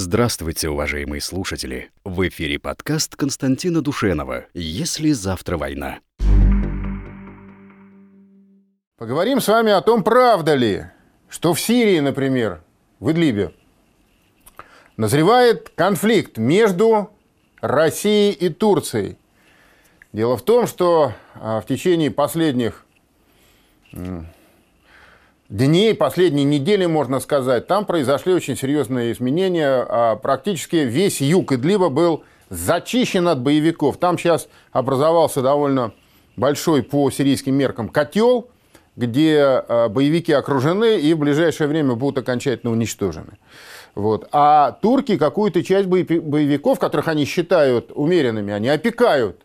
[0.00, 1.90] Здравствуйте, уважаемые слушатели!
[2.04, 5.98] В эфире подкаст Константина Душенова «Если завтра война».
[8.96, 10.84] Поговорим с вами о том, правда ли,
[11.28, 12.62] что в Сирии, например,
[13.00, 13.52] в Идлибе,
[14.96, 17.10] назревает конфликт между
[17.60, 19.18] Россией и Турцией.
[20.12, 22.86] Дело в том, что а, в течение последних
[25.48, 29.86] дней, последней недели, можно сказать, там произошли очень серьезные изменения.
[29.88, 33.96] А практически весь юг Идлиба был зачищен от боевиков.
[33.96, 35.92] Там сейчас образовался довольно
[36.36, 38.48] большой по сирийским меркам котел,
[38.96, 43.38] где а, боевики окружены и в ближайшее время будут окончательно уничтожены.
[43.94, 44.28] Вот.
[44.32, 49.42] А турки какую-то часть боевиков, которых они считают умеренными, они опекают.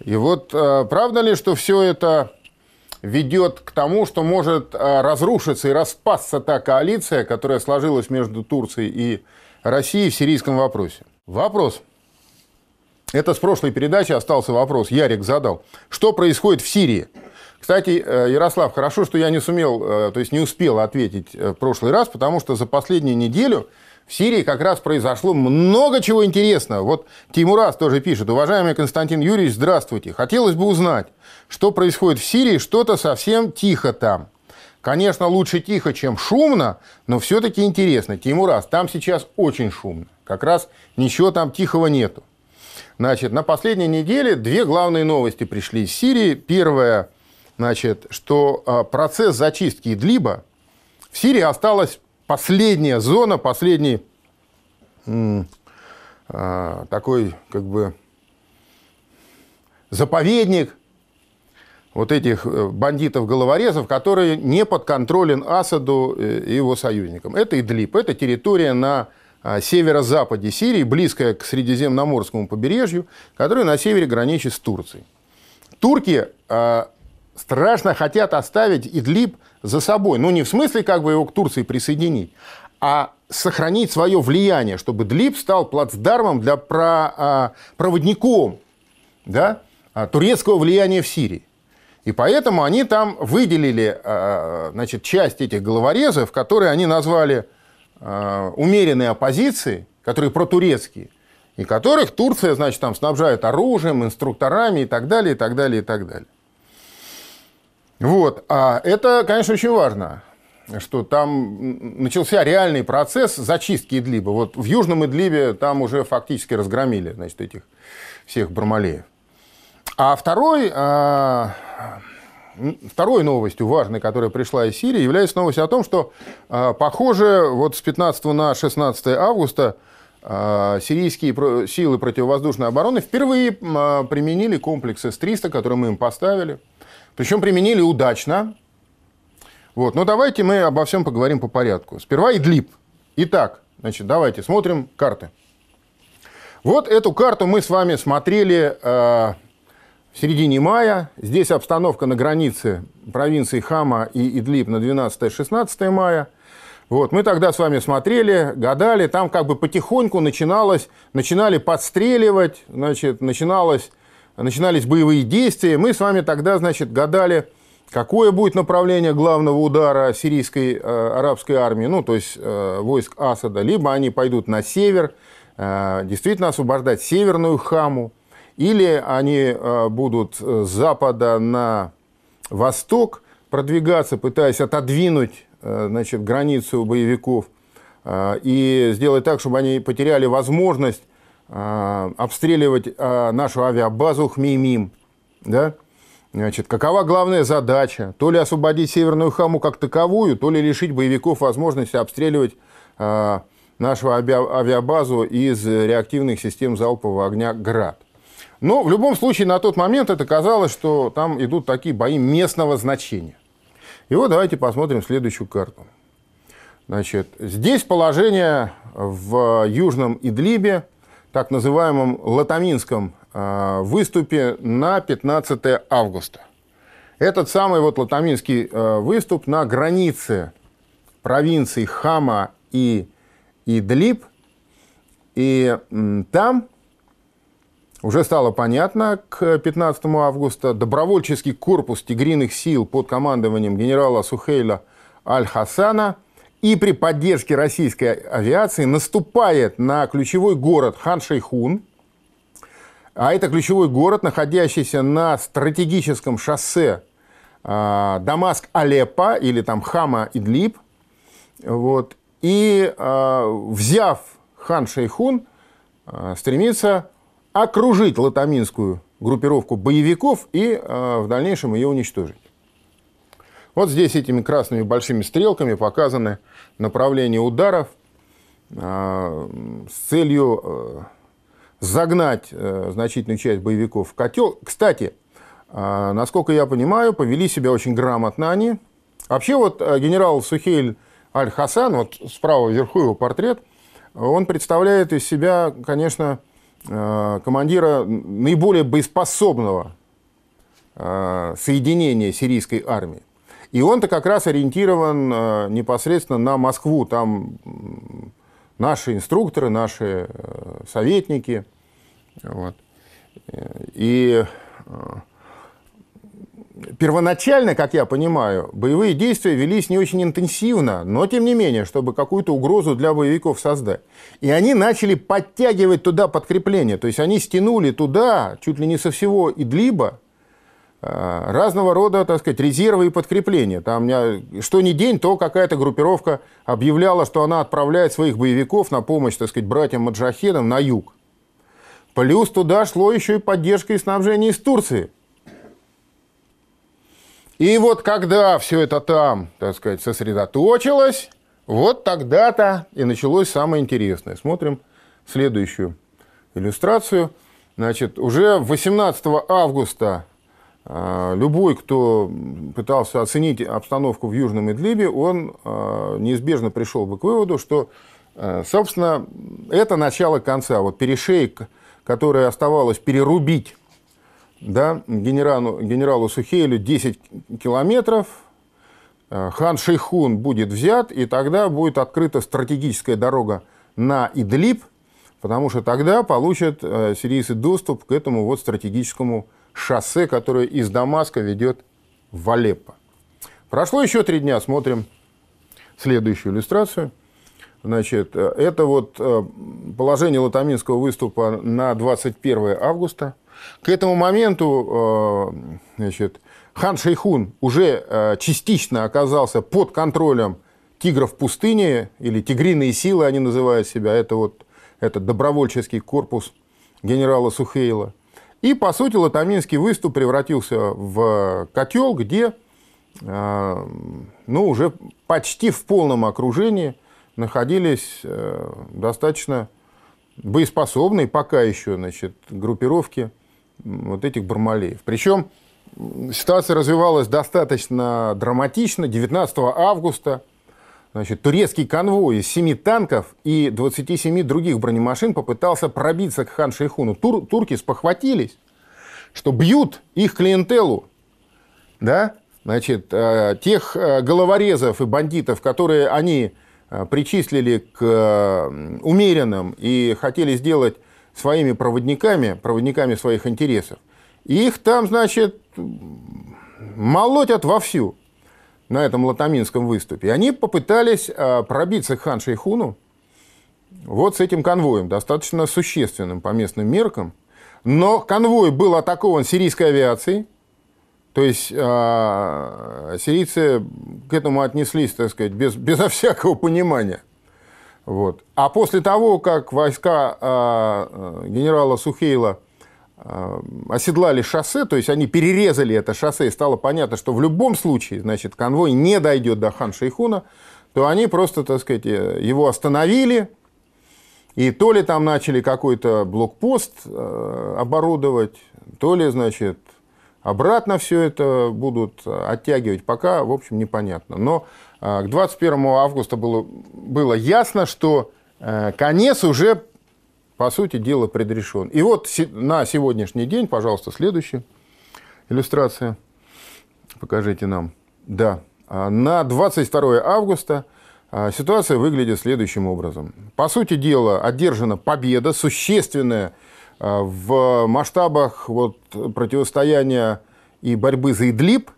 [0.00, 2.33] И вот а, правда ли, что все это
[3.04, 8.90] ведет к тому, что может а, разрушиться и распасться та коалиция, которая сложилась между Турцией
[8.94, 9.24] и
[9.62, 11.02] Россией в сирийском вопросе.
[11.26, 11.82] Вопрос.
[13.12, 14.90] Это с прошлой передачи остался вопрос.
[14.90, 15.62] Ярик задал.
[15.90, 17.06] Что происходит в Сирии?
[17.60, 21.50] Кстати, э, Ярослав, хорошо, что я не сумел, э, то есть не успел ответить э,
[21.50, 23.68] в прошлый раз, потому что за последнюю неделю
[24.06, 26.82] в Сирии как раз произошло много чего интересного.
[26.82, 28.28] Вот Тимурас тоже пишет.
[28.28, 30.12] Уважаемый Константин Юрьевич, здравствуйте.
[30.12, 31.06] Хотелось бы узнать,
[31.48, 34.28] что происходит в Сирии, что-то совсем тихо там.
[34.82, 38.18] Конечно, лучше тихо, чем шумно, но все-таки интересно.
[38.18, 40.06] Тимурас, там сейчас очень шумно.
[40.24, 40.68] Как раз
[40.98, 42.22] ничего там тихого нету.
[42.98, 46.34] Значит, на последней неделе две главные новости пришли из Сирии.
[46.34, 47.08] Первая,
[47.56, 50.44] значит, что а, процесс зачистки Идлиба
[51.10, 54.02] в Сирии осталась последняя зона, последний
[56.28, 57.94] а, такой как бы
[59.90, 60.74] заповедник
[61.92, 67.36] вот этих э, бандитов-головорезов, которые не подконтролен Асаду э, и его союзникам.
[67.36, 69.08] Это Идлиб, это территория на
[69.42, 75.04] а, северо-западе Сирии, близкая к Средиземноморскому побережью, которая на севере граничит с Турцией.
[75.78, 76.90] Турки а,
[77.36, 80.18] страшно хотят оставить Идлиб за собой.
[80.18, 82.32] Ну, не в смысле как бы его к Турции присоединить,
[82.80, 88.58] а сохранить свое влияние, чтобы Идлиб стал плацдармом для про, а, проводником
[89.26, 89.62] да,
[90.12, 91.46] турецкого влияния в Сирии.
[92.04, 97.46] И поэтому они там выделили а, значит, часть этих головорезов, которые они назвали
[98.00, 101.08] а, умеренной оппозицией, которые протурецкие,
[101.56, 105.84] и которых Турция, значит, там снабжает оружием, инструкторами и так далее, и так далее, и
[105.84, 106.26] так далее.
[108.04, 108.44] Вот.
[108.50, 110.22] А это, конечно, очень важно,
[110.78, 114.28] что там начался реальный процесс зачистки Идлиба.
[114.28, 117.62] Вот в Южном Идлибе там уже фактически разгромили значит, этих
[118.26, 119.04] всех бармалеев.
[119.96, 121.54] А второй, а,
[122.90, 126.12] второй новостью важной, которая пришла из Сирии, является новость о том, что,
[126.50, 129.78] а, похоже, вот с 15 на 16 августа
[130.22, 136.58] а, сирийские силы противовоздушной обороны впервые применили комплекс С-300, который мы им поставили.
[137.16, 138.54] Причем применили удачно.
[139.74, 139.94] Вот.
[139.94, 142.00] Но давайте мы обо всем поговорим по порядку.
[142.00, 142.70] Сперва Идлиб.
[143.16, 145.30] Итак, значит, давайте смотрим карты.
[146.64, 149.34] Вот эту карту мы с вами смотрели э,
[150.14, 151.10] в середине мая.
[151.16, 156.28] Здесь обстановка на границе провинции Хама и Идлиб на 12-16 мая.
[156.88, 163.20] Вот, мы тогда с вами смотрели, гадали, там как бы потихоньку начиналось, начинали подстреливать, значит,
[163.22, 163.90] начиналось,
[164.36, 165.78] начинались боевые действия.
[165.78, 167.48] Мы с вами тогда, значит, гадали,
[167.90, 173.62] какое будет направление главного удара сирийской э, арабской армии, ну, то есть э, войск Асада.
[173.62, 175.14] Либо они пойдут на север,
[175.56, 178.12] э, действительно освобождать северную Хаму,
[178.56, 181.92] или они э, будут с запада на
[182.50, 187.46] восток продвигаться, пытаясь отодвинуть э, значит, границу боевиков
[188.04, 191.02] э, и сделать так, чтобы они потеряли возможность
[191.48, 194.90] обстреливать нашу авиабазу Хмеймим.
[195.42, 195.74] Да?
[196.32, 198.14] Значит, какова главная задача?
[198.18, 202.54] То ли освободить Северную Хаму как таковую, то ли лишить боевиков возможности обстреливать
[203.78, 208.00] нашу авиабазу из реактивных систем залпового огня «Град».
[208.60, 212.76] Но в любом случае на тот момент это казалось, что там идут такие бои местного
[212.78, 213.36] значения.
[214.08, 215.82] И вот давайте посмотрим следующую карту.
[216.88, 220.86] Значит, здесь положение в Южном Идлибе,
[221.34, 226.42] так называемом Латаминском а, выступе на 15 августа.
[227.18, 230.52] Этот самый вот Латаминский а, выступ на границе
[231.22, 233.08] провинций Хама и
[233.66, 234.24] Идлиб.
[235.34, 235.76] И
[236.30, 236.68] там
[238.00, 240.72] уже стало понятно к 15 августа.
[240.72, 244.82] Добровольческий корпус тигриных сил под командованием генерала Сухейла
[245.26, 246.14] Аль-Хасана
[246.64, 251.82] и при поддержке российской авиации наступает на ключевой город Хан-Шейхун,
[253.14, 257.02] а это ключевой город, находящийся на стратегическом шоссе
[257.64, 260.78] э, Дамаск-Алеппо или там Хама-Идлиб.
[261.62, 262.16] Вот.
[262.40, 264.20] И э, взяв
[264.56, 265.46] Хан-Шейхун,
[266.06, 267.10] э, стремится
[267.52, 272.40] окружить латаминскую группировку боевиков и э, в дальнейшем ее уничтожить.
[273.74, 276.38] Вот здесь этими красными большими стрелками показаны
[276.78, 277.88] направления ударов
[278.70, 279.48] э,
[279.90, 281.00] с целью э,
[281.80, 284.58] загнать э, значительную часть боевиков в котел.
[284.64, 285.14] Кстати,
[285.70, 288.78] э, насколько я понимаю, повели себя очень грамотно они.
[289.28, 290.96] Вообще вот э, генерал Сухейль
[291.34, 293.60] Аль-Хасан, вот справа вверху его портрет,
[294.14, 296.38] он представляет из себя, конечно,
[296.84, 299.96] командира наиболее боеспособного
[300.94, 303.22] соединения сирийской армии.
[303.74, 307.04] И он-то как раз ориентирован э, непосредственно на Москву.
[307.06, 307.58] Там
[308.78, 311.64] наши инструкторы, наши э, советники.
[312.44, 312.76] Вот.
[313.94, 314.44] И
[314.86, 315.14] э,
[317.00, 322.14] первоначально, как я понимаю, боевые действия велись не очень интенсивно, но тем не менее, чтобы
[322.14, 324.02] какую-то угрозу для боевиков создать.
[324.40, 326.96] И они начали подтягивать туда подкрепление.
[326.96, 330.20] То есть они стянули туда чуть ли не со всего Идлиба
[331.06, 333.80] разного рода, так сказать, резервы и подкрепления.
[333.80, 334.08] Там
[334.60, 339.48] что ни день, то какая-то группировка объявляла, что она отправляет своих боевиков на помощь, так
[339.48, 341.12] сказать, братьям-маджахедам на юг.
[342.14, 345.10] Плюс туда шло еще и поддержка и снабжение из Турции.
[347.58, 351.30] И вот когда все это там, так сказать, сосредоточилось,
[351.66, 354.36] вот тогда-то и началось самое интересное.
[354.36, 354.80] Смотрим
[355.26, 355.96] следующую
[356.54, 357.30] иллюстрацию.
[357.76, 360.26] Значит, уже 18 августа
[360.86, 362.30] любой, кто
[362.74, 367.88] пытался оценить обстановку в Южном Идлибе, он а, неизбежно пришел бы к выводу, что,
[368.36, 369.26] а, собственно,
[369.70, 370.82] это начало конца.
[370.82, 371.68] Вот перешейк,
[372.04, 373.76] который оставалось перерубить
[374.60, 377.18] да, генералу, генералу Сухейлю 10
[377.62, 378.26] километров,
[379.30, 383.62] хан Шейхун будет взят, и тогда будет открыта стратегическая дорога
[383.96, 384.84] на Идлиб,
[385.40, 391.80] потому что тогда получат сирийцы доступ к этому вот стратегическому шоссе, которое из Дамаска ведет
[392.30, 392.94] в Алеппо.
[393.70, 395.04] Прошло еще три дня, смотрим
[395.98, 397.10] следующую иллюстрацию.
[397.82, 399.42] Значит, это вот э,
[399.98, 403.34] положение Латаминского выступа на 21 августа.
[403.82, 406.40] К этому моменту э, значит,
[406.72, 410.56] хан Шейхун уже э, частично оказался под контролем
[410.98, 414.14] тигров пустыни, или тигриные силы они называют себя.
[414.14, 414.64] Это вот
[415.00, 416.52] этот добровольческий корпус
[417.02, 418.14] генерала Сухейла.
[418.64, 422.54] И, по сути, Латаминский выступ превратился в котел, где
[423.20, 423.86] э,
[424.46, 424.90] ну, уже
[425.26, 426.94] почти в полном окружении
[427.36, 429.68] находились э, достаточно
[430.38, 433.30] боеспособные пока еще значит, группировки
[433.84, 435.02] вот этих бармалеев.
[435.04, 435.50] Причем
[436.32, 439.08] ситуация развивалась достаточно драматично.
[439.08, 440.42] 19 августа
[441.14, 447.14] Значит, турецкий конвой из 7 танков и 27 других бронемашин попытался пробиться к хан Шейхуну.
[447.14, 448.58] Тур, турки спохватились,
[449.32, 451.04] что бьют их клиентелу.
[452.00, 452.34] Да?
[452.64, 456.50] Значит, э, тех э, головорезов и бандитов, которые они
[456.90, 458.68] э, причислили к
[459.02, 460.96] умеренным и хотели сделать
[461.32, 463.98] своими проводниками, проводниками своих интересов,
[464.44, 468.16] их там, значит, молотят вовсю
[468.88, 470.32] на этом латаминском выступе.
[470.32, 472.96] Они попытались а, пробиться к хан Шейхуну
[474.04, 477.32] вот с этим конвоем, достаточно существенным по местным меркам.
[477.84, 480.46] Но конвой был атакован сирийской авиацией,
[481.32, 483.84] то есть э, сирийцы
[484.30, 487.22] к этому отнеслись, так сказать, без, безо всякого понимания.
[488.06, 488.42] Вот.
[488.54, 492.60] А после того, как войска э, генерала Сухейла
[493.16, 498.20] оседлали шоссе, то есть они перерезали это шоссе, и стало понятно, что в любом случае,
[498.20, 500.42] значит, конвой не дойдет до хан Шейхуна,
[500.92, 503.50] то они просто, так сказать, э, его остановили,
[504.56, 508.56] и то ли там начали какой-то блокпост э, оборудовать,
[508.98, 509.78] то ли, значит,
[510.42, 514.36] обратно все это будут оттягивать, пока, в общем, непонятно.
[514.36, 514.66] Но
[515.00, 518.30] к 21 августа было, было ясно, что
[518.60, 519.84] конец уже
[520.56, 521.88] по сути дела, предрешен.
[521.88, 524.62] И вот на сегодняшний день, пожалуйста, следующая
[525.48, 526.16] иллюстрация.
[527.20, 527.92] Покажите нам.
[528.26, 530.84] Да, а на 22 августа
[531.30, 533.34] а, ситуация выглядит следующим образом.
[533.56, 536.54] По сути дела, одержана победа существенная
[536.98, 538.98] а, в масштабах вот
[539.34, 540.40] противостояния
[540.80, 541.90] и борьбы за Идлиб,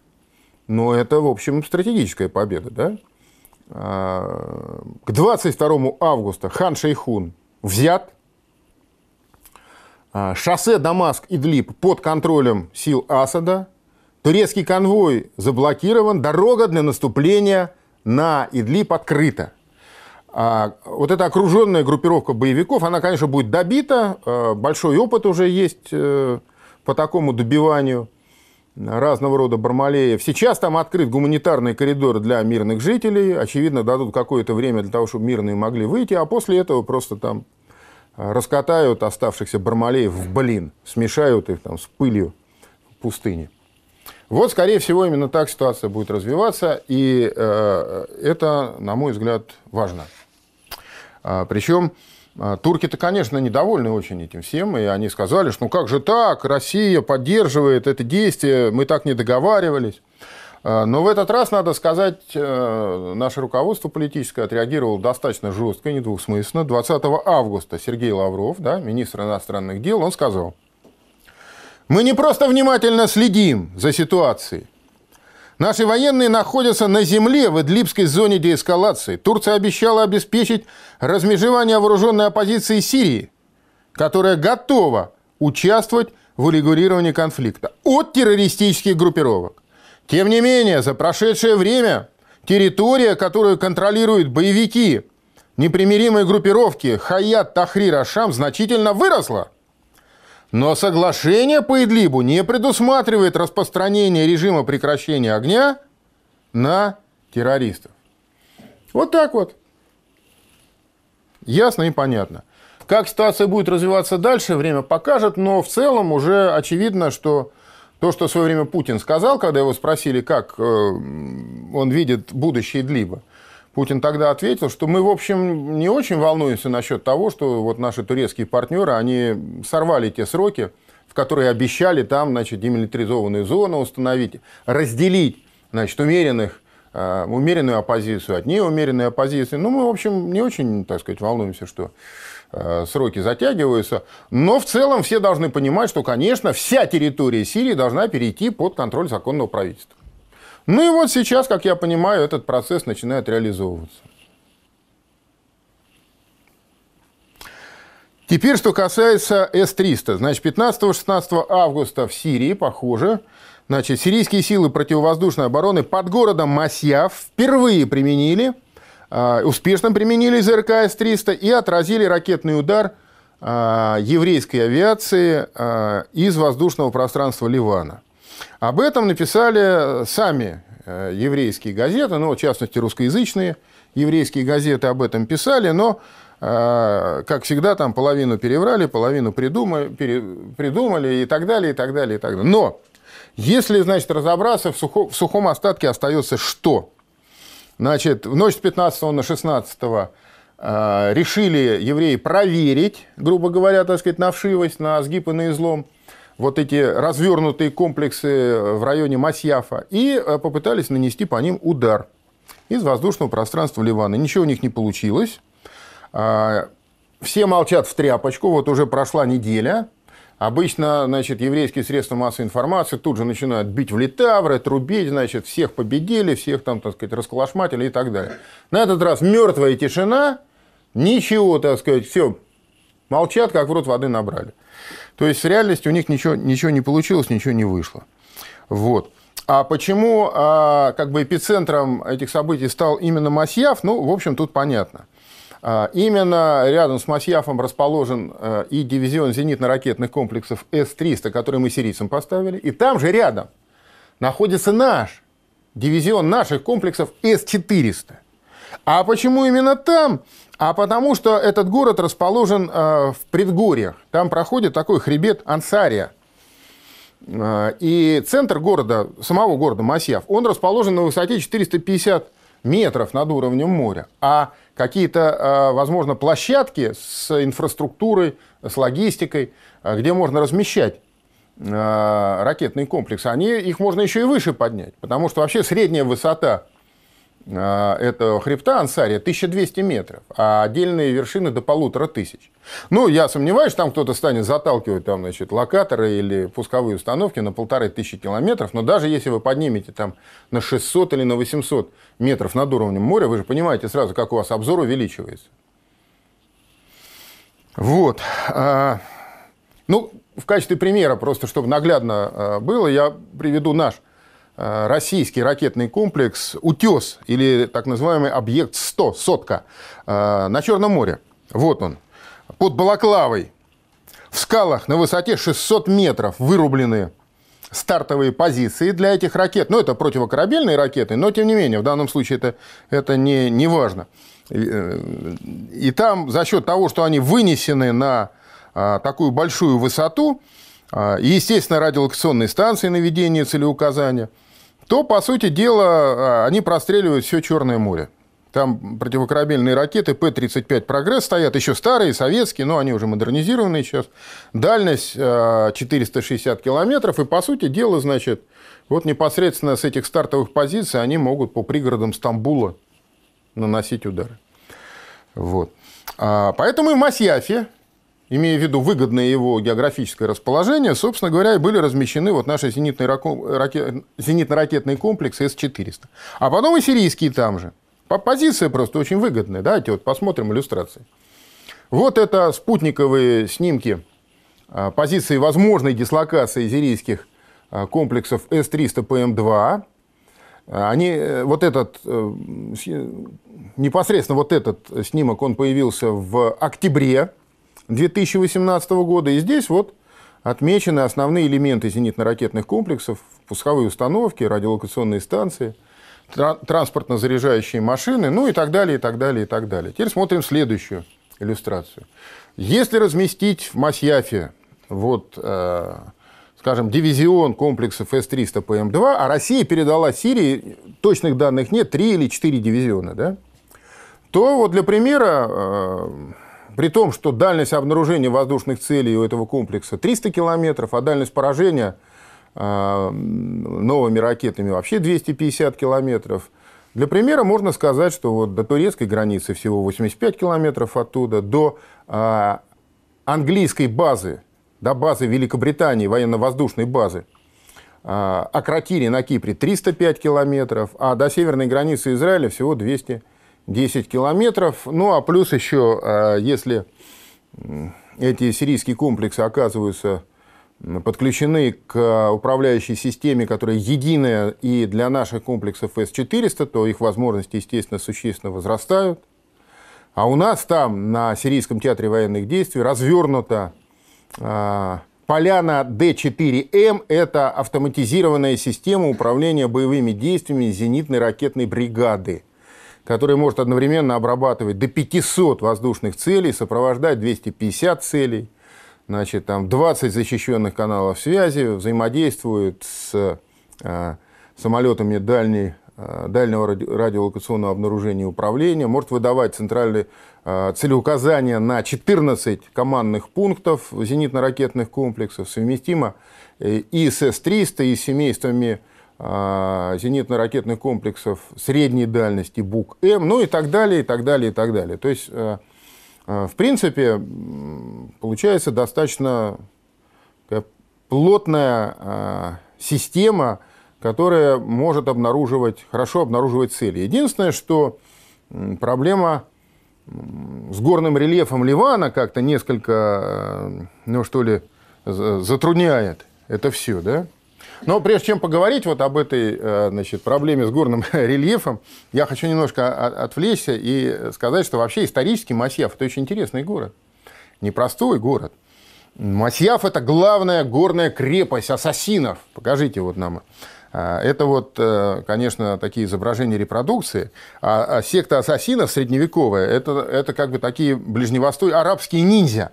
[0.68, 2.70] но это, в общем, стратегическая победа.
[2.70, 2.96] Да?
[3.68, 7.32] К 22 августа хан Шейхун
[7.62, 8.12] взят.
[10.35, 13.68] Шоссе Дамаск-Идлиб под контролем сил Асада.
[14.23, 16.23] Турецкий конвой заблокирован.
[16.23, 19.52] Дорога для наступления на Идлиб открыта.
[20.28, 24.18] А вот эта окруженная группировка боевиков, она, конечно, будет добита.
[24.25, 26.40] А, большой опыт уже есть э,
[26.85, 28.08] по такому добиванию
[28.76, 30.23] разного рода бармалеев.
[30.23, 33.32] Сейчас там открыт гуманитарный коридор для мирных жителей.
[33.32, 37.38] Очевидно, дадут какое-то время для того, чтобы мирные могли выйти, а после этого просто там
[37.38, 37.55] а,
[38.16, 42.35] раскатают оставшихся бармалеев в блин, смешают их там с пылью
[43.00, 43.50] пустыне.
[44.28, 50.06] Вот, скорее всего, именно так ситуация будет развиваться, и э, это, на мой взгляд, важно.
[51.23, 51.92] А, Причем
[52.38, 56.44] а, турки-то, конечно, недовольны очень этим всем, и они сказали, что ну как же так,
[56.44, 60.02] Россия поддерживает это действие, мы так не договаривались.
[60.68, 66.64] А, но в этот раз, надо сказать, э, наше руководство политическое отреагировало достаточно жестко, недвусмысленно.
[66.64, 70.56] 20 августа Сергей Лавров, да, министр иностранных дел, он сказал,
[71.87, 74.66] мы не просто внимательно следим за ситуацией,
[75.58, 79.16] Наши военные находятся на земле в Идлибской зоне деэскалации.
[79.16, 80.66] Турция обещала обеспечить
[80.99, 83.30] размежевание вооруженной оппозиции Сирии,
[83.92, 89.62] которая готова участвовать в урегулировании конфликта от террористических группировок.
[90.06, 92.08] Тем не менее, за прошедшее время
[92.44, 95.02] территория, которую контролируют боевики
[95.56, 99.50] непримиримой группировки Хаят Тахрир Ашам, значительно выросла–
[100.52, 105.78] но соглашение по Идлибу не предусматривает распространение режима прекращения огня
[106.52, 106.98] на
[107.32, 107.92] террористов.
[108.92, 109.54] Вот так вот.
[111.44, 112.42] Ясно и понятно.
[112.86, 117.50] Как ситуация будет развиваться дальше, время покажет, но в целом уже очевидно, что
[118.00, 122.83] то, что в свое время Путин сказал, когда его спросили, как э, он видит будущее
[122.83, 123.23] Идлиба,
[123.76, 128.03] Путин тогда ответил, что мы, в общем, не очень волнуемся насчет того, что вот наши
[128.05, 130.71] турецкие партнеры, они сорвали те сроки,
[131.07, 136.61] в которые обещали там, значит, демилитаризованную зону установить, разделить, значит, умеренных
[136.95, 139.57] э, умеренную оппозицию от неумеренной оппозиции.
[139.57, 141.91] Ну, мы, в общем, не очень, так сказать, волнуемся, что
[142.87, 144.05] сроки затягиваются.
[144.31, 149.09] Но в целом все должны понимать, что, конечно, вся территория Сирии должна перейти под контроль
[149.09, 149.97] законного правительства.
[150.67, 153.99] Ну и вот сейчас, как я понимаю, этот процесс начинает реализовываться.
[158.29, 160.17] Теперь, что касается С-300.
[160.17, 163.21] Значит, 15-16 августа в Сирии, похоже,
[163.69, 168.55] значит, сирийские силы противовоздушной обороны под городом Масьяв впервые применили,
[169.10, 172.92] успешно применили ЗРК С-300 и отразили ракетный удар
[173.38, 178.00] а, еврейской авиации а, из воздушного пространства Ливана.
[178.60, 183.56] Об этом написали сами э, еврейские газеты, ну, в частности, русскоязычные
[183.94, 186.00] еврейские газеты об этом писали, но,
[186.38, 192.20] как всегда, там половину переврали, половину придумали, придумали и так далее, и так далее, и
[192.20, 192.50] так далее.
[192.50, 192.80] Но
[193.36, 196.90] если, значит, разобраться, в, сухо, в сухом остатке остается что?
[197.78, 204.18] Значит, в ночь с 15 на 16 э, решили евреи проверить, грубо говоря, так сказать,
[204.18, 205.87] на вшивость, на сгиб и на излом
[206.38, 212.06] вот эти развернутые комплексы в районе Масьяфа и э, попытались нанести по ним удар
[212.68, 214.16] из воздушного пространства Ливана.
[214.16, 215.40] Ничего у них не получилось.
[216.12, 216.68] А,
[217.21, 219.88] все молчат в тряпочку, вот уже прошла неделя.
[220.38, 225.73] Обычно, значит, еврейские средства массовой информации тут же начинают бить в литавры, трубить, значит, всех
[225.73, 228.38] победили, всех там, так сказать, расколошматили и так далее.
[228.71, 230.40] На этот раз мертвая тишина,
[230.93, 232.38] ничего, так сказать, все,
[233.09, 234.52] молчат, как в рот воды набрали.
[235.16, 238.05] То есть в реальности у них ничего, ничего не получилось, ничего не вышло.
[238.69, 239.11] Вот.
[239.47, 244.52] А почему а, как бы эпицентром этих событий стал именно Масьяв, ну, в общем, тут
[244.52, 245.07] понятно.
[245.62, 252.08] А, именно рядом с Масьяфом расположен а, и дивизион зенитно-ракетных комплексов С-300, который мы сирийцам
[252.08, 252.58] поставили.
[252.58, 253.48] И там же рядом
[254.20, 255.22] находится наш
[255.75, 258.14] дивизион наших комплексов С-400.
[258.84, 260.20] А почему именно там?
[260.58, 263.96] А потому что этот город расположен э, в предгорьях.
[264.10, 266.12] Там проходит такой хребет Ансария.
[267.26, 272.30] Э, и центр города, самого города Масьяв, он расположен на высоте 450
[272.62, 274.06] метров над уровнем моря.
[274.20, 279.52] А какие-то, э, возможно, площадки с инфраструктурой, с логистикой,
[279.84, 281.00] где можно размещать
[281.58, 284.92] ракетные комплексы, они, их можно еще и выше поднять.
[285.00, 286.75] Потому что вообще средняя высота а,
[287.49, 292.50] этого хребта Ансария 1200 метров, а отдельные вершины до полутора тысяч.
[292.91, 297.53] Ну, я сомневаюсь, что там кто-то станет заталкивать там, значит, локаторы или пусковые установки на
[297.53, 300.15] полторы тысячи километров, но даже если вы поднимете там
[300.50, 304.37] на 600 или на 800 метров над уровнем моря, вы же понимаете сразу, как у
[304.37, 305.47] вас обзор увеличивается.
[307.76, 308.21] Вот.
[308.49, 308.99] А,
[309.87, 313.95] ну, в качестве примера, просто чтобы наглядно было, я приведу наш
[314.56, 319.64] российский ракетный комплекс «Утес» или так называемый объект 100, сотка,
[320.06, 321.20] э, на Черном море.
[321.50, 321.98] Вот он,
[322.58, 323.52] под Балаклавой.
[324.30, 327.10] В скалах на высоте 600 метров вырублены
[327.70, 329.70] стартовые позиции для этих ракет.
[329.70, 332.54] Ну, это противокорабельные ракеты, но тем не менее, в данном случае это,
[332.90, 334.06] это не, не важно.
[334.48, 335.00] И, э,
[335.72, 338.30] и там за счет того, что они вынесены на
[338.75, 340.42] такую большую высоту,
[340.92, 344.28] а, естественно, радиолокационные станции наведения целеуказания–
[344.88, 348.09] то, по сути дела, а, они простреливают все Черное море.
[348.52, 354.07] Там противокорабельные ракеты П-35 «Прогресс» стоят, еще старые, советские, но они уже модернизированные сейчас.
[354.55, 358.43] Дальность 460 а, километров, и, по сути дела, значит,
[358.88, 362.76] вот непосредственно с этих стартовых позиций они могут по пригородам Стамбула
[363.55, 364.38] наносить удары.
[365.35, 365.71] Вот.
[366.16, 367.66] А, поэтому и в Масьяфе
[368.28, 374.97] имея в виду выгодное его географическое расположение, собственно говоря, и были размещены вот наши зенитно-ракетные
[374.97, 376.02] комплексы С-400.
[376.38, 377.73] А потом и сирийские там же.
[378.09, 379.62] Позиция просто очень выгодная.
[379.62, 381.04] Давайте вот посмотрим иллюстрации.
[381.90, 384.04] Вот это спутниковые снимки
[384.68, 387.28] а, позиции возможной дислокации сирийских
[387.71, 389.83] а, комплексов С-300 ПМ-2.
[390.68, 392.33] Они, э, вот этот, э,
[393.76, 397.30] непосредственно вот этот снимок, он появился в октябре
[397.88, 399.31] 2018 года.
[399.31, 399.95] И здесь вот
[400.43, 405.75] отмечены основные элементы зенитно-ракетных комплексов, пусковые установки, радиолокационные станции,
[406.35, 409.93] транспортно-заряжающие машины, ну и так далее, и так далее, и так далее.
[409.93, 411.05] Теперь смотрим следующую
[411.38, 412.07] иллюстрацию.
[412.57, 414.52] Если разместить в Масьяфе
[414.88, 415.97] вот, э,
[416.59, 422.59] скажем, дивизион комплексов С-300 ПМ-2, а Россия передала Сирии, точных данных нет, 3 или 4
[422.59, 423.37] дивизиона, да,
[424.31, 426.09] то вот для примера э,
[426.76, 431.97] при том, что дальность обнаружения воздушных целей у этого комплекса 300 километров, а дальность поражения
[432.54, 436.50] а, новыми ракетами вообще 250 километров.
[436.95, 442.60] Для примера можно сказать, что вот до турецкой границы всего 85 километров оттуда, до а,
[443.25, 444.43] английской базы,
[444.82, 447.25] до базы Великобритании, военно-воздушной базы,
[448.04, 453.35] а Акротире на Кипре 305 километров, а до северной границы Израиля всего 200 километров.
[453.67, 454.87] 10 километров.
[454.87, 456.85] Ну, а плюс еще, а, если
[458.19, 460.25] эти сирийские комплексы оказываются
[461.05, 467.99] подключены к управляющей системе, которая единая и для наших комплексов С-400, то их возможности, естественно,
[467.99, 469.21] существенно возрастают.
[470.15, 473.73] А у нас там, на Сирийском театре военных действий, развернута
[474.39, 477.05] а, поляна Д-4М.
[477.09, 482.45] Это автоматизированная система управления боевыми действиями зенитной ракетной бригады
[483.06, 488.50] который может одновременно обрабатывать до 500 воздушных целей, сопровождать 250 целей,
[489.06, 493.38] значит, там 20 защищенных каналов связи, взаимодействует с
[493.82, 494.16] э,
[494.56, 500.08] самолетами дальней, э, дальнего радиолокационного обнаружения и управления, может выдавать центральные
[500.45, 506.16] э, целеуказания на 14 командных пунктов зенитно-ракетных комплексов, совместимо
[506.58, 513.71] и с С-300, и с семействами а, зенитно-ракетных комплексов средней дальности БУК-М, ну и так
[513.71, 514.99] далее, и так далее, и так далее.
[514.99, 515.59] То есть, э,
[516.26, 517.19] э, в принципе,
[518.21, 519.59] получается достаточно
[521.09, 523.61] плотная а, система,
[524.00, 526.99] которая может обнаруживать, хорошо обнаруживать цели.
[526.99, 527.99] Единственное, что
[528.81, 529.45] проблема
[530.07, 534.63] с горным рельефом Ливана как-то несколько, э, ну что ли,
[535.05, 537.26] затрудняет это все, да?
[537.83, 541.81] Но прежде чем поговорить вот об этой э, значит, проблеме с горным рельефом,
[542.13, 546.95] я хочу немножко отвлечься и сказать, что вообще исторически Масьяв– это очень интересный город.
[547.61, 548.52] Непростой город.
[549.17, 552.39] Масьяв– это главная горная крепость ассасинов.
[552.55, 553.43] Покажите вот нам.
[553.93, 557.31] А, это вот, э, конечно, такие изображения репродукции.
[557.63, 562.73] А, а секта ассасинов средневековая– это, это как бы такие ближневосточные арабские ниндзя.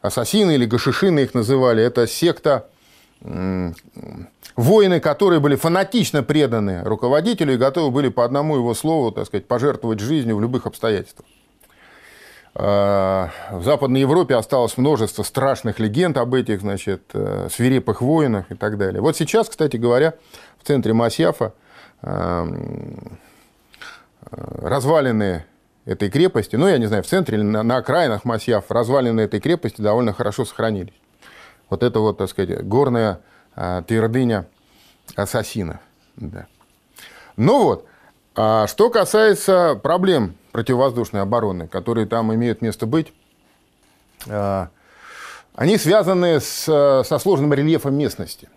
[0.00, 1.82] Ассасины или гашишины их называли.
[1.82, 2.68] Это секта
[3.24, 9.46] воины, которые были фанатично преданы руководителю и готовы были по одному его слову, так сказать,
[9.46, 11.26] пожертвовать жизнью в любых обстоятельствах.
[12.56, 18.54] А, в Западной Европе осталось множество страшных легенд об этих, значит, э, свирепых воинах и
[18.54, 19.00] так далее.
[19.00, 20.14] Вот сейчас, кстати говоря,
[20.62, 21.52] в центре Масьяфа
[24.30, 25.44] развалины
[25.84, 29.40] этой крепости, ну, я не знаю, в центре или на, на окраинах Масьяв, развалины этой
[29.40, 30.94] крепости довольно хорошо сохранились.
[31.74, 33.20] Вот это вот, так сказать, горная
[33.56, 34.46] а, твердыня
[35.16, 35.78] ассасинов.
[36.14, 36.46] Да.
[37.36, 37.86] Ну вот,
[38.36, 43.12] а что касается проблем противовоздушной обороны, которые там имеют место быть,
[44.28, 44.68] а,
[45.56, 46.62] они связаны с,
[47.04, 48.48] со сложным рельефом местности.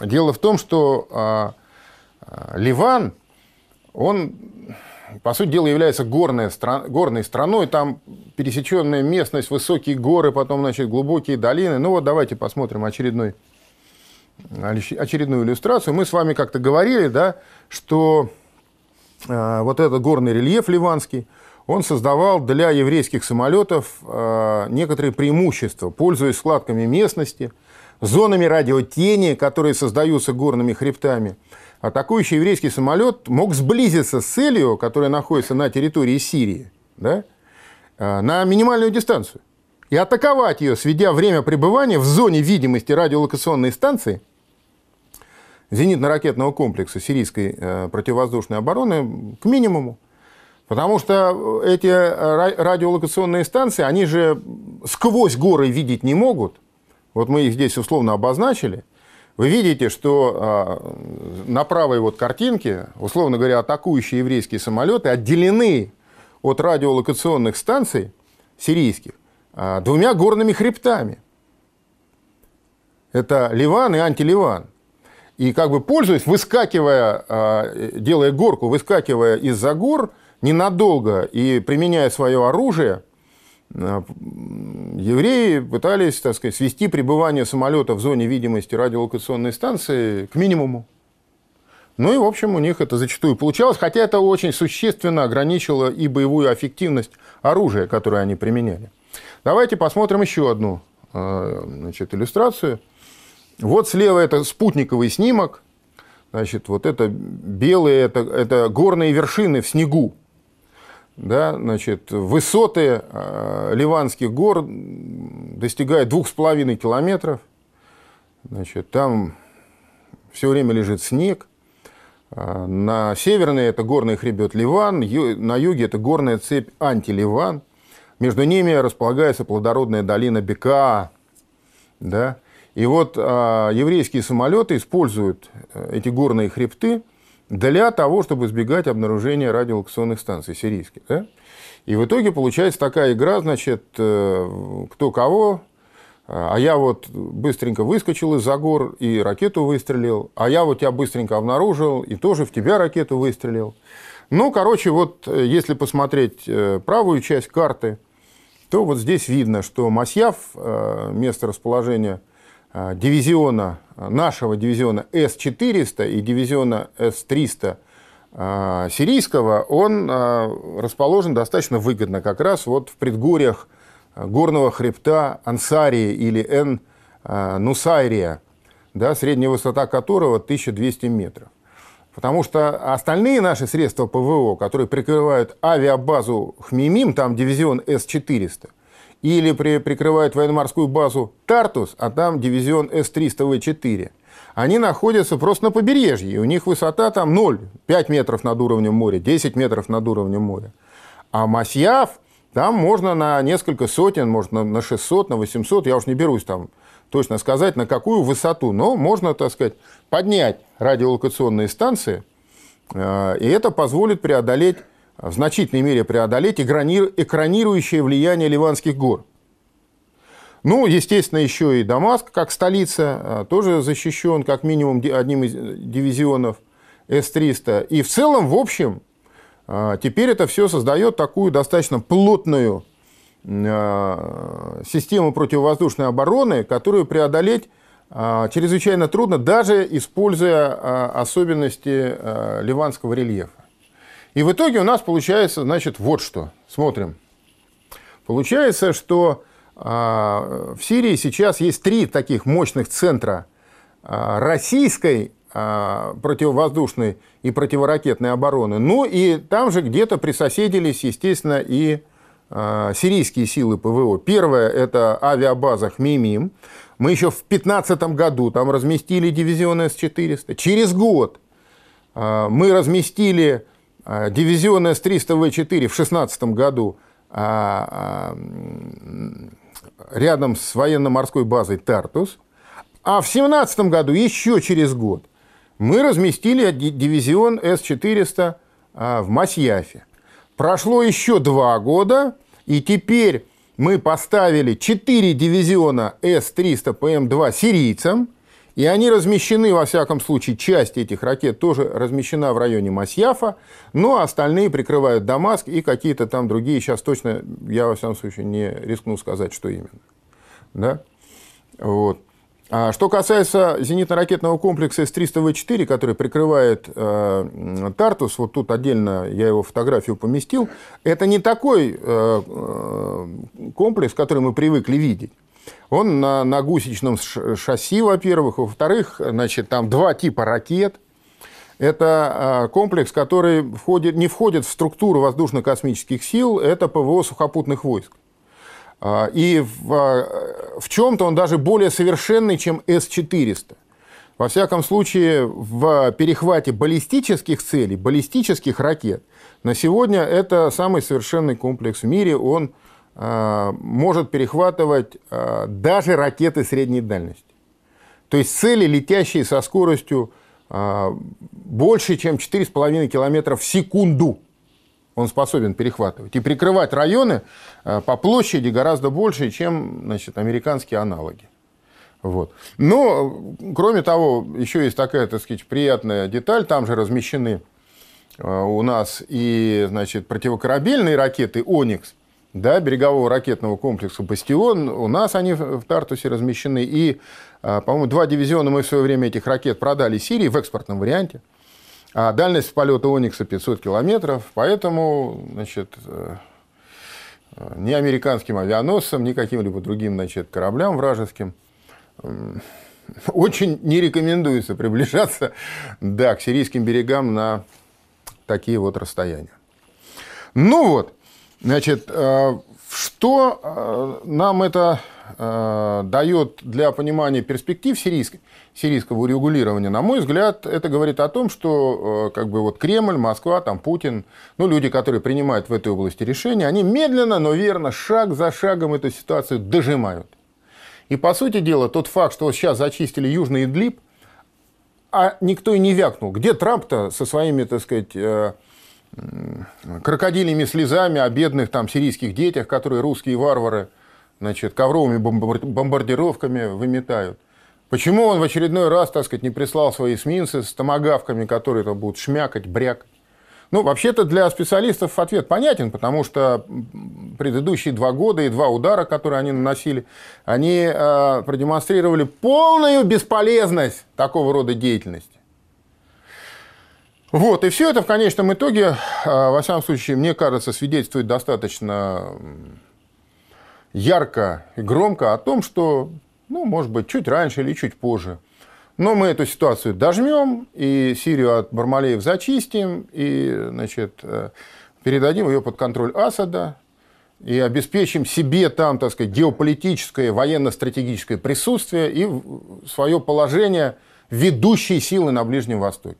[0.00, 1.54] Дело в том, что а,
[2.22, 3.12] а, Ливан,
[3.92, 4.36] он
[5.22, 7.66] по сути дела, является горной, стран, горной страной.
[7.66, 8.00] Там
[8.36, 11.78] пересеченная местность, высокие горы, потом, значит, глубокие долины.
[11.78, 13.34] Ну вот давайте посмотрим очередной,
[14.50, 15.94] очередную иллюстрацию.
[15.94, 17.36] Мы с вами как-то говорили, да,
[17.68, 18.30] что
[19.28, 21.26] э, вот этот горный рельеф ливанский,
[21.66, 27.52] он создавал для еврейских самолетов э, некоторые преимущества, пользуясь складками местности,
[28.00, 31.36] зонами радиотени, которые создаются горными хребтами–
[31.86, 37.24] атакующий еврейский самолет мог сблизиться с целью, которая находится на территории Сирии, да,
[37.98, 39.42] э, на минимальную дистанцию
[39.90, 44.22] и атаковать ее, сведя время пребывания в зоне видимости радиолокационной станции
[45.70, 49.98] зенитно-ракетного комплекса сирийской э, противовоздушной обороны к минимуму.
[50.66, 54.42] Потому что эти радиолокационные станции, они же
[54.86, 56.56] сквозь горы видеть не могут.
[57.12, 58.84] Вот мы их здесь условно обозначили–
[59.36, 60.94] вы видите, что а,
[61.46, 65.92] на правой вот картинке, условно говоря, атакующие еврейские самолеты отделены
[66.42, 68.12] от радиолокационных станций
[68.58, 69.12] сирийских
[69.52, 71.18] а, двумя горными хребтами.
[73.12, 74.66] Это Ливан и антиливан.
[75.36, 82.46] И как бы пользуясь, выскакивая, а, делая горку, выскакивая из-за гор ненадолго и применяя свое
[82.46, 83.02] оружие–
[83.72, 90.86] евреи пытались, так сказать, свести пребывание самолета в зоне видимости радиолокационной станции к минимуму.
[91.96, 96.08] Ну и, в общем, у них это зачастую получалось, хотя это очень существенно ограничило и
[96.08, 98.90] боевую эффективность оружия, которое они применяли.
[99.44, 100.80] Давайте посмотрим еще одну
[101.12, 102.80] э, значит, иллюстрацию.
[103.60, 105.62] Вот слева это спутниковый снимок.
[106.32, 110.14] Значит, вот это белые, это, это горные вершины в снегу
[111.16, 117.40] да, значит, высоты э, Ливанских гор достигают двух с половиной километров.
[118.48, 119.36] Значит, там
[120.32, 121.46] все время лежит снег.
[122.32, 127.62] Э, на северной это горный хребет Ливан, на юге это горная цепь Антиливан.
[128.18, 131.12] Между ними располагается плодородная долина Бека.
[132.00, 132.38] Да?
[132.74, 133.20] И вот э,
[133.72, 135.48] еврейские самолеты используют
[135.92, 137.02] эти горные хребты–
[137.48, 141.02] для того, чтобы избегать обнаружения радиолокационных станций сирийских.
[141.08, 141.26] Да?
[141.86, 145.60] И в итоге получается такая игра, значит, э, кто кого,
[146.26, 151.36] а я вот быстренько выскочил из-за гор и ракету выстрелил, а я вот тебя быстренько
[151.36, 153.74] обнаружил и тоже в тебя ракету выстрелил.
[154.30, 157.98] Ну, короче, вот э, если посмотреть э, правую часть карты,
[158.70, 160.36] то вот здесь видно, что Масьяв,
[161.12, 162.20] место расположения
[162.72, 167.76] дивизиона нашего дивизиона С-400 и дивизиона С-300
[168.32, 173.68] а, сирийского, он а, расположен достаточно выгодно, как раз вот в предгорьях
[174.16, 178.40] горного хребта Ансарии или Эн-Нусайрия,
[178.92, 181.48] да, средняя высота которого 1200 метров.
[182.14, 188.68] Потому что остальные наши средства ПВО, которые прикрывают авиабазу Хмимим, там дивизион С-400,
[189.24, 194.10] или при, прикрывают военно-морскую базу Тартус, а там дивизион С-300В4.
[194.54, 198.92] Они находятся просто на побережье, и у них высота там 0, 5 метров над уровнем
[198.92, 200.74] моря, 10 метров над уровнем моря.
[201.32, 202.20] А Масьяв,
[202.52, 206.68] там можно на несколько сотен, можно на 600, на 800, я уж не берусь там
[207.08, 209.72] точно сказать, на какую высоту, но можно, так сказать,
[210.10, 212.24] поднять радиолокационные станции,
[212.92, 214.76] э, и это позволит преодолеть
[215.18, 219.24] в значительной мере преодолеть экранирующее влияние Ливанских гор.
[220.64, 226.56] Ну, естественно, еще и Дамаск, как столица, а, тоже защищен как минимум одним из дивизионов
[227.06, 227.86] С-300.
[227.88, 229.02] И в целом, в общем,
[229.66, 232.82] а, теперь это все создает такую достаточно плотную
[233.46, 237.68] а, систему противовоздушной обороны, которую преодолеть
[238.10, 243.63] чрезвычайно трудно, даже используя особенности ливанского рельефа.
[244.34, 246.50] И в итоге у нас получается, значит, вот что.
[246.68, 247.16] Смотрим.
[248.26, 249.44] Получается, что
[249.76, 253.46] а, в Сирии сейчас есть три таких мощных центра
[254.02, 258.78] а, российской а, противовоздушной и противоракетной обороны.
[258.78, 262.02] Ну и там же где-то присоседились, естественно, и
[262.50, 264.18] сирийские силы ПВО.
[264.18, 266.52] Первое– это авиабаза Хмимим.
[266.98, 270.54] Мы еще в 2015 году там разместили дивизион С-400.
[270.54, 271.40] Через год
[272.14, 273.66] мы разместили
[274.06, 276.96] дивизион С-300В4 в 16 году
[277.30, 278.36] а,
[280.10, 282.38] рядом с военно-морской базой Тартус,
[283.02, 285.24] а в 17 году, еще через год,
[285.78, 288.54] мы разместили дивизион С-400
[288.94, 290.04] в Масьяфе.
[290.56, 292.36] Прошло еще два года,
[292.66, 298.28] и теперь мы поставили 4 дивизиона С-300 ПМ-2 сирийцам,
[298.74, 303.56] и они размещены, во всяком случае, часть этих ракет тоже размещена в районе Масьяфа,
[303.92, 306.80] но остальные прикрывают Дамаск и какие-то там другие.
[306.80, 309.88] Сейчас точно, я, во всяком случае, не рискну сказать, что именно.
[310.72, 311.02] Да?
[311.78, 312.18] Вот.
[312.70, 319.62] А что касается зенитно-ракетного комплекса С-300В4, который прикрывает э, Тартус, вот тут отдельно я его
[319.62, 320.68] фотографию поместил,
[321.04, 323.26] это не такой э, э
[323.74, 325.32] комплекс, который мы привыкли видеть.
[325.90, 328.58] Он на, на гусечном шасси, во-первых.
[328.58, 330.96] Во-вторых, значит, там два типа ракет.
[331.78, 338.12] Это э, комплекс, который входит, не входит в структуру воздушно-космических сил, это ПВО сухопутных войск.
[339.00, 343.76] А, и в, а, в чем-то он даже более совершенный, чем С-400.
[344.38, 349.22] Во всяком случае, в перехвате баллистических целей, баллистических ракет,
[349.62, 352.36] на сегодня это самый совершенный комплекс в мире.
[352.36, 352.72] Он
[353.16, 357.44] может перехватывать э, даже ракеты средней дальности.
[358.28, 360.32] То есть цели, летящие со скоростью
[360.68, 361.10] э,
[361.52, 364.38] больше, чем 4,5 км в секунду
[365.14, 367.42] он способен перехватывать и прикрывать районы
[367.84, 371.48] э, по площади гораздо больше, чем значит, американские аналоги.
[372.22, 372.52] Вот.
[372.78, 376.64] Но, кроме того, еще есть такая, так сказать, приятная деталь.
[376.64, 377.60] Там же размещены
[378.38, 382.14] э, у нас и значит, противокорабельные ракеты «Оникс»,
[382.54, 384.88] да, берегового ракетного комплекса «Бастион».
[384.88, 386.84] У нас они в Тартусе размещены.
[386.84, 387.20] И,
[387.62, 391.42] э, по-моему, два дивизиона мы в свое время этих ракет продали Сирии в экспортном варианте.
[392.14, 396.36] А дальность полета Оникса 500 километров, поэтому значит, э,
[397.76, 401.54] ни американским авианосцам, ни каким-либо другим значит, кораблям вражеским
[403.26, 405.52] очень не рекомендуется приближаться
[406.00, 407.64] да, к сирийским берегам на
[408.46, 409.50] такие вот расстояния.
[410.54, 411.12] Ну вот,
[411.64, 412.58] значит, э,
[412.90, 415.00] что э, нам это
[415.36, 422.34] дает для понимания перспектив сирийского урегулирования, на мой взгляд, это говорит о том, что э,
[422.34, 424.26] как бы вот Кремль, Москва, там Путин,
[424.58, 428.94] ну, люди, которые принимают в этой области решения, они медленно, но верно, шаг за шагом
[428.94, 430.26] эту ситуацию дожимают.
[431.08, 434.00] И, по сути дела, тот факт, что вот сейчас зачистили Южный Идлиб,
[435.10, 436.32] а никто и не вякнул.
[436.32, 438.10] Где Трамп-то со своими, так сказать,
[440.02, 443.88] крокодильными слезами о бедных там сирийских детях, которые русские варвары,
[444.40, 447.38] значит, ковровыми бомбардировками выметают?
[447.90, 451.98] Почему он в очередной раз, так сказать, не прислал свои эсминцы с томогавками, которые там
[451.98, 453.08] будут шмякать, брякать?
[453.70, 456.64] Ну, вообще-то для специалистов ответ понятен, потому что
[457.38, 460.04] предыдущие два года и два удара, которые они наносили,
[460.44, 465.38] они э, продемонстрировали полную бесполезность такого рода деятельности.
[467.34, 468.94] Вот, и все это в конечном итоге,
[469.24, 472.28] э, во всяком случае, мне кажется, свидетельствует достаточно
[473.92, 476.10] ярко и громко о том, что
[476.48, 478.38] ну, может быть, чуть раньше или чуть позже.
[478.98, 484.50] Но мы эту ситуацию дожмем, и Сирию от Бармалеев зачистим, и значит, э,
[485.02, 486.76] передадим ее под контроль Асада,
[487.44, 492.28] и обеспечим себе там, так сказать, геополитическое, военно-стратегическое присутствие и
[492.86, 493.96] свое положение
[494.30, 496.18] ведущей силы на Ближнем Востоке.